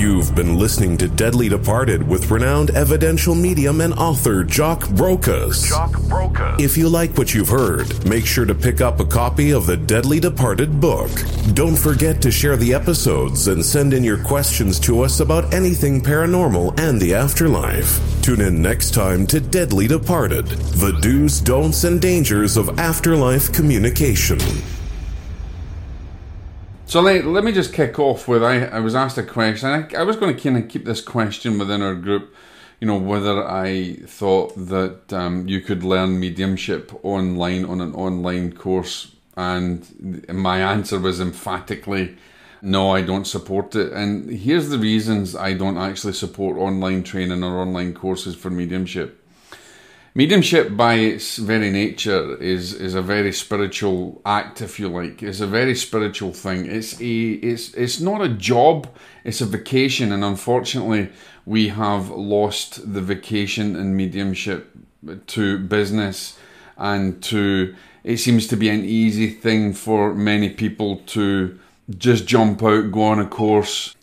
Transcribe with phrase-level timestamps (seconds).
[0.00, 5.68] You've been listening to Deadly Departed with renowned evidential medium and author Jock Brocas.
[5.68, 6.58] Jock Brocas.
[6.58, 9.76] If you like what you've heard, make sure to pick up a copy of the
[9.76, 11.10] Deadly Departed book.
[11.52, 16.00] Don't forget to share the episodes and send in your questions to us about anything
[16.00, 18.00] paranormal and the afterlife.
[18.22, 24.38] Tune in next time to Deadly Departed The Do's, Don'ts, and Dangers of Afterlife Communication.
[26.90, 29.68] So let, let me just kick off with I, I was asked a question.
[29.68, 32.34] I, I was going to kind of keep this question within our group,
[32.80, 38.54] you know, whether I thought that um, you could learn mediumship online on an online
[38.54, 39.14] course.
[39.36, 42.16] And my answer was emphatically
[42.60, 43.92] no, I don't support it.
[43.92, 49.19] And here's the reasons I don't actually support online training or online courses for mediumship.
[50.12, 55.22] Mediumship, by its very nature, is is a very spiritual act, if you like.
[55.22, 56.66] It's a very spiritual thing.
[56.66, 58.88] It's a it's it's not a job.
[59.22, 61.10] It's a vacation, and unfortunately,
[61.46, 64.76] we have lost the vacation in mediumship
[65.28, 66.36] to business
[66.76, 67.76] and to.
[68.02, 71.56] It seems to be an easy thing for many people to
[71.98, 73.94] just jump out, go on a course,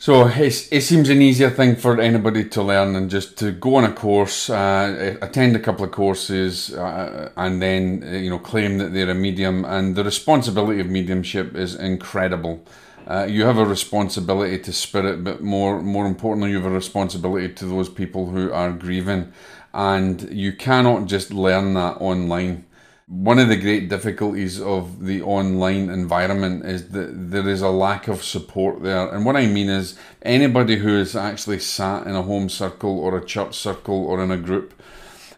[0.00, 3.84] so it seems an easier thing for anybody to learn than just to go on
[3.84, 8.78] a course, uh, attend a couple of courses, uh, and then uh, you know claim
[8.78, 9.64] that they're a medium.
[9.64, 12.64] And the responsibility of mediumship is incredible.
[13.08, 17.52] Uh, you have a responsibility to spirit, but more more importantly, you have a responsibility
[17.54, 19.32] to those people who are grieving,
[19.74, 22.66] and you cannot just learn that online
[23.08, 28.06] one of the great difficulties of the online environment is that there is a lack
[28.06, 29.08] of support there.
[29.08, 33.16] And what I mean is, anybody who is actually sat in a home circle or
[33.16, 34.74] a church circle or in a group,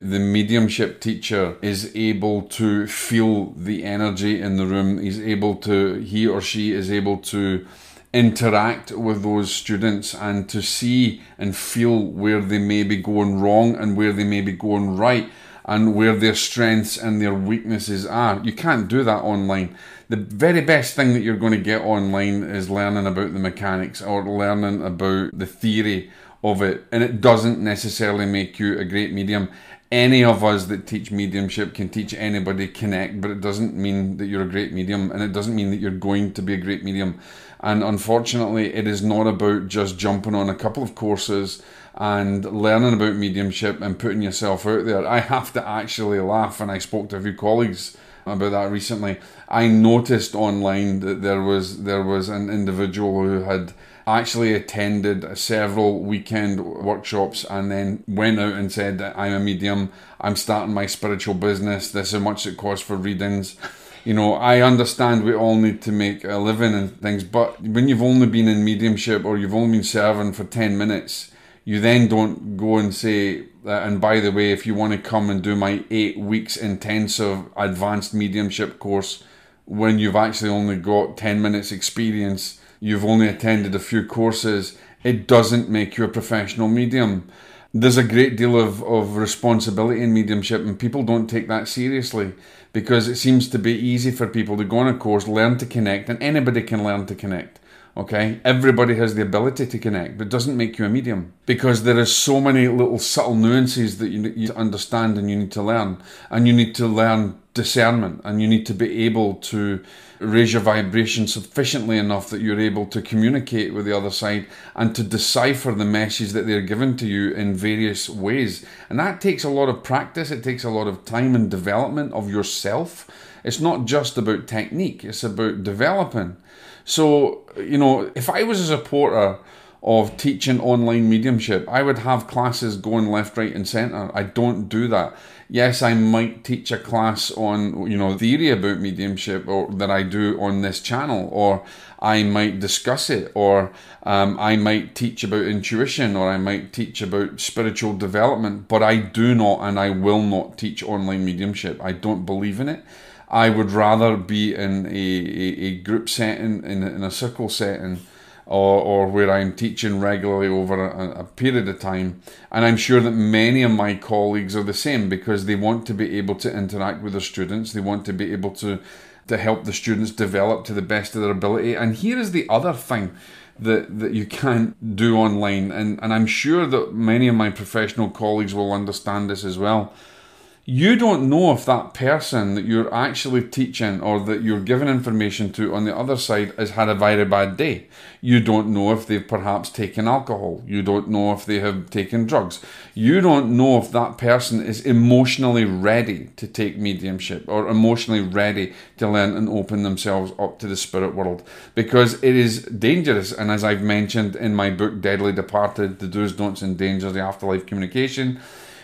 [0.00, 5.00] the mediumship teacher is able to feel the energy in the room.
[5.00, 7.66] He's able to, he or she is able to
[8.12, 13.77] interact with those students and to see and feel where they may be going wrong
[13.77, 15.30] and where they may be going right
[15.64, 18.40] and where their strengths and their weaknesses are.
[18.42, 19.77] You can't do that online.
[20.08, 24.02] The very best thing that you're going to get online is learning about the mechanics
[24.02, 26.11] or learning about the theory
[26.42, 29.51] of it, and it doesn't necessarily make you a great medium.
[29.92, 34.27] Any of us that teach mediumship can teach anybody connect, but it doesn't mean that
[34.27, 36.84] you're a great medium, and it doesn't mean that you're going to be a great
[36.84, 37.18] medium.
[37.62, 41.62] And unfortunately, it is not about just jumping on a couple of courses
[41.94, 45.06] and learning about mediumship and putting yourself out there.
[45.06, 49.18] I have to actually laugh, and I spoke to a few colleagues about that recently.
[49.48, 53.72] I noticed online that there was there was an individual who had
[54.06, 60.36] actually attended several weekend workshops and then went out and said I'm a medium, I'm
[60.36, 63.56] starting my spiritual business, this is how much it costs for readings.
[64.05, 67.88] You know, I understand we all need to make a living and things, but when
[67.88, 71.30] you've only been in mediumship or you've only been serving for 10 minutes,
[71.64, 74.98] you then don't go and say, uh, and by the way, if you want to
[74.98, 79.22] come and do my eight weeks intensive advanced mediumship course,
[79.66, 85.27] when you've actually only got 10 minutes experience, you've only attended a few courses, it
[85.27, 87.28] doesn't make you a professional medium.
[87.72, 92.33] There's a great deal of, of responsibility in mediumship, and people don't take that seriously
[92.73, 95.67] because it seems to be easy for people to go on a course, learn to
[95.67, 97.58] connect, and anybody can learn to connect.
[97.97, 101.98] Okay, everybody has the ability to connect, but doesn't make you a medium because there
[101.98, 105.63] is so many little subtle nuances that you need to understand and you need to
[105.63, 106.01] learn,
[106.31, 109.82] and you need to learn discernment, and you need to be able to
[110.18, 114.94] raise your vibration sufficiently enough that you're able to communicate with the other side and
[114.94, 118.64] to decipher the message that they're given to you in various ways.
[118.88, 120.30] And that takes a lot of practice.
[120.30, 123.10] It takes a lot of time and development of yourself.
[123.44, 125.04] It's not just about technique.
[125.04, 126.36] It's about developing
[126.84, 129.38] so, you know, if I was a supporter
[129.82, 134.11] of teaching online mediumship, I would have classes going left, right, and centre.
[134.14, 135.17] I don't do that.
[135.49, 140.02] Yes, I might teach a class on, you know, theory about mediumship or that I
[140.02, 141.64] do on this channel, or
[141.99, 147.00] I might discuss it, or um, I might teach about intuition, or I might teach
[147.00, 151.82] about spiritual development, but I do not and I will not teach online mediumship.
[151.82, 152.84] I don't believe in it.
[153.28, 158.00] I would rather be in a, a, a group setting, in, in a circle setting,
[158.50, 162.20] or, or where I'm teaching regularly over a, a, period of time.
[162.50, 165.94] And I'm sure that many of my colleagues are the same because they want to
[165.94, 168.81] be able to interact with their students, they want to be able to,
[169.29, 171.75] to help the students develop to the best of their ability.
[171.75, 173.12] And here is the other thing.
[173.58, 178.08] That, that you can't do online and, and I'm sure that many of my professional
[178.08, 179.93] colleagues will understand this as well
[180.66, 185.50] you don't know if that person that you're actually teaching or that you're giving information
[185.50, 187.88] to on the other side has had a very bad day.
[188.20, 190.62] You don't know if they've perhaps taken alcohol.
[190.66, 192.60] You don't know if they have taken drugs.
[192.92, 198.74] You don't know if that person is emotionally ready to take mediumship or emotionally ready
[198.98, 201.42] to learn and open themselves up to the spirit world
[201.74, 203.32] because it is dangerous.
[203.32, 207.20] And as I've mentioned in my book, Deadly Departed The Do's, Don'ts, and Dangers, the
[207.20, 208.40] Afterlife Communication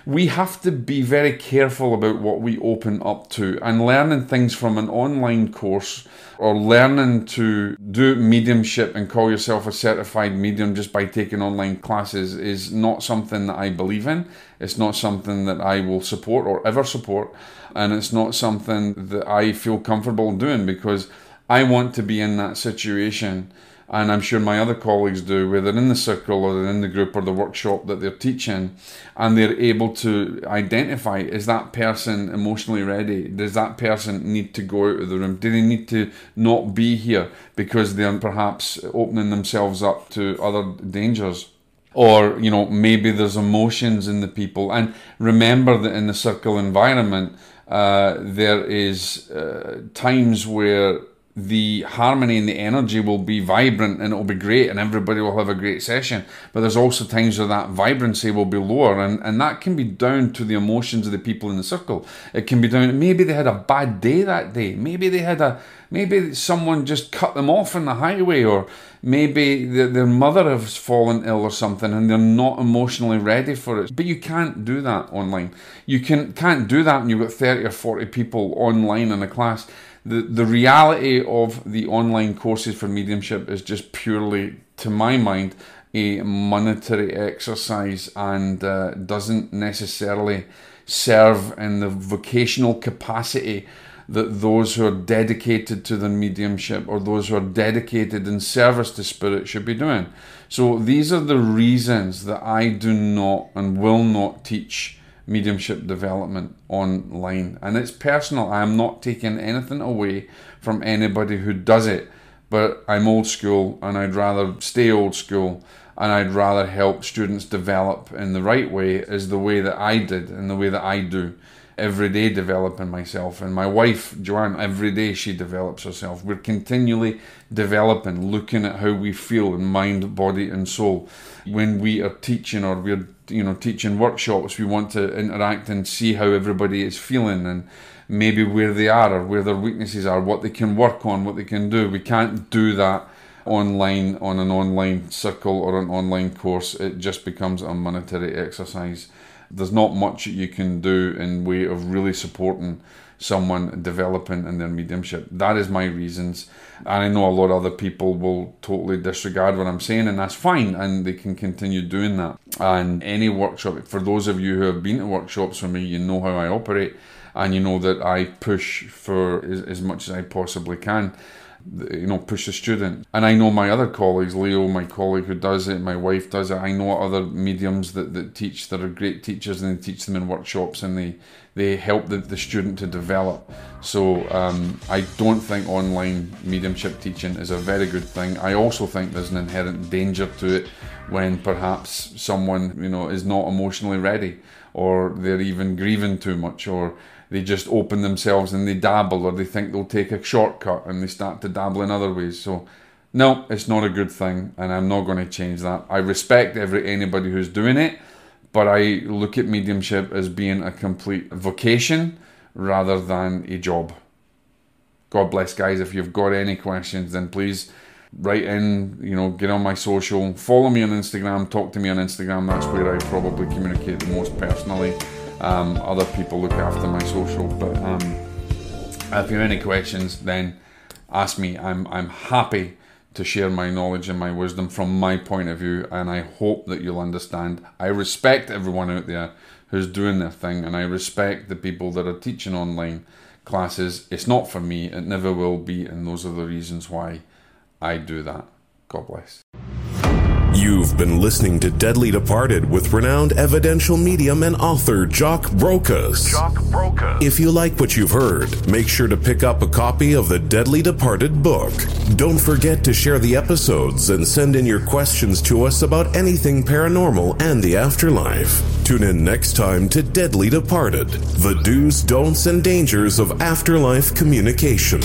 [0.06, 4.54] we have to be very careful about what we open up to and learning things
[4.54, 6.06] from an online course
[6.38, 11.76] or learning to do mediumship and call yourself a certified medium just by taking online
[11.78, 14.28] classes is not something that I believe in.
[14.60, 17.34] It's not something that I will support or ever support.
[17.74, 21.08] And it's not something that I feel comfortable doing because
[21.50, 23.52] I want to be in that situation
[23.88, 27.14] and I'm sure my other colleagues do, whether in the circle or in the group
[27.14, 28.76] or the workshop that they're teaching,
[29.16, 33.28] and they're able to identify is that person emotionally ready?
[33.28, 35.36] Does that person need to go out of the room?
[35.36, 40.72] Do they need to not be here because they're perhaps opening themselves up to other
[40.82, 41.50] dangers?
[41.94, 44.70] Or, you know, maybe there's emotions in the people.
[44.72, 51.00] And remember that in the circle environment, uh, there is uh, times where
[51.36, 55.36] the harmony and the energy will be vibrant and it'll be great and everybody will
[55.36, 56.24] have a great session.
[56.54, 59.84] But there's also times where that vibrancy will be lower and, and that can be
[59.84, 62.06] down to the emotions of the people in the circle.
[62.32, 64.76] It can be down maybe they had a bad day that day.
[64.76, 65.60] Maybe they had a
[65.90, 68.66] maybe someone just cut them off on the highway or
[69.02, 73.82] maybe the, their mother has fallen ill or something and they're not emotionally ready for
[73.82, 73.94] it.
[73.94, 75.54] But you can't do that online.
[75.84, 79.28] You can can't do that when you've got 30 or 40 people online in a
[79.28, 79.66] class
[80.06, 85.54] the the reality of the online courses for mediumship is just purely, to my mind,
[85.92, 90.44] a monetary exercise and uh, doesn't necessarily
[90.84, 93.66] serve in the vocational capacity
[94.08, 98.92] that those who are dedicated to the mediumship or those who are dedicated in service
[98.92, 100.06] to spirit should be doing.
[100.48, 104.95] So these are the reasons that I do not and will not teach
[105.26, 107.58] mediumship development online.
[107.62, 108.52] And it's personal.
[108.52, 110.28] I am not taking anything away
[110.60, 112.10] from anybody who does it.
[112.48, 115.64] But I'm old school and I'd rather stay old school
[115.98, 119.98] and I'd rather help students develop in the right way as the way that I
[119.98, 121.34] did and the way that I do
[121.78, 123.42] every day developing myself.
[123.42, 126.24] And my wife, Joanne, every day she develops herself.
[126.24, 127.20] We're continually
[127.52, 131.08] developing, looking at how we feel in mind, body, and soul.
[131.44, 135.86] When we are teaching or we're you know teaching workshops, we want to interact and
[135.86, 137.68] see how everybody is feeling and
[138.08, 141.36] maybe where they are or where their weaknesses are, what they can work on, what
[141.36, 141.90] they can do.
[141.90, 143.08] We can't do that
[143.46, 146.74] online on an online circle or an online course.
[146.74, 149.08] It just becomes a monetary exercise
[149.50, 152.80] there's not much you can do in way of really supporting
[153.18, 155.26] someone developing in their mediumship.
[155.30, 156.50] That is my reasons.
[156.80, 160.18] And I know a lot of other people will totally disregard what I'm saying, and
[160.18, 162.38] that's fine, and they can continue doing that.
[162.60, 165.98] And any workshop, for those of you who have been to workshops for me, you
[165.98, 166.94] know how I operate,
[167.34, 171.14] and you know that I push for as, as much as I possibly can
[171.90, 173.06] you know, push the student.
[173.12, 176.50] And I know my other colleagues, Leo, my colleague who does it, my wife does
[176.50, 176.56] it.
[176.56, 180.16] I know other mediums that, that teach that are great teachers and they teach them
[180.16, 181.16] in workshops and they,
[181.54, 183.50] they help the, the student to develop.
[183.80, 188.38] So um, I don't think online mediumship teaching is a very good thing.
[188.38, 190.68] I also think there's an inherent danger to it
[191.08, 194.38] when perhaps someone, you know, is not emotionally ready
[194.74, 196.94] or they're even grieving too much or
[197.30, 201.02] they just open themselves and they dabble or they think they'll take a shortcut and
[201.02, 202.38] they start to dabble in other ways.
[202.38, 202.66] So
[203.12, 205.84] no, it's not a good thing and I'm not going to change that.
[205.88, 207.98] I respect every anybody who's doing it,
[208.52, 212.18] but I look at mediumship as being a complete vocation
[212.54, 213.92] rather than a job.
[215.10, 215.80] God bless guys.
[215.80, 217.72] If you've got any questions then please
[218.18, 221.88] write in, you know, get on my social, follow me on Instagram, talk to me
[221.88, 222.46] on Instagram.
[222.46, 224.94] That's where I probably communicate the most personally.
[225.40, 230.58] Um, other people look after my social, but um, if you have any questions, then
[231.10, 231.58] ask me.
[231.58, 232.76] I'm I'm happy
[233.14, 236.66] to share my knowledge and my wisdom from my point of view, and I hope
[236.66, 237.64] that you'll understand.
[237.80, 239.32] I respect everyone out there
[239.68, 243.06] who's doing their thing, and I respect the people that are teaching online
[243.44, 244.06] classes.
[244.10, 247.22] It's not for me, it never will be, and those are the reasons why
[247.80, 248.46] I do that.
[248.88, 249.45] God bless.
[250.56, 256.30] You've been listening to Deadly Departed with renowned evidential medium and author Jock Brocas.
[256.30, 257.22] Jock Brocas.
[257.22, 260.38] If you like what you've heard, make sure to pick up a copy of the
[260.38, 261.74] Deadly Departed book.
[262.16, 266.64] Don't forget to share the episodes and send in your questions to us about anything
[266.64, 268.62] paranormal and the afterlife.
[268.82, 275.02] Tune in next time to Deadly Departed The Do's, Don'ts, and Dangers of Afterlife Communication.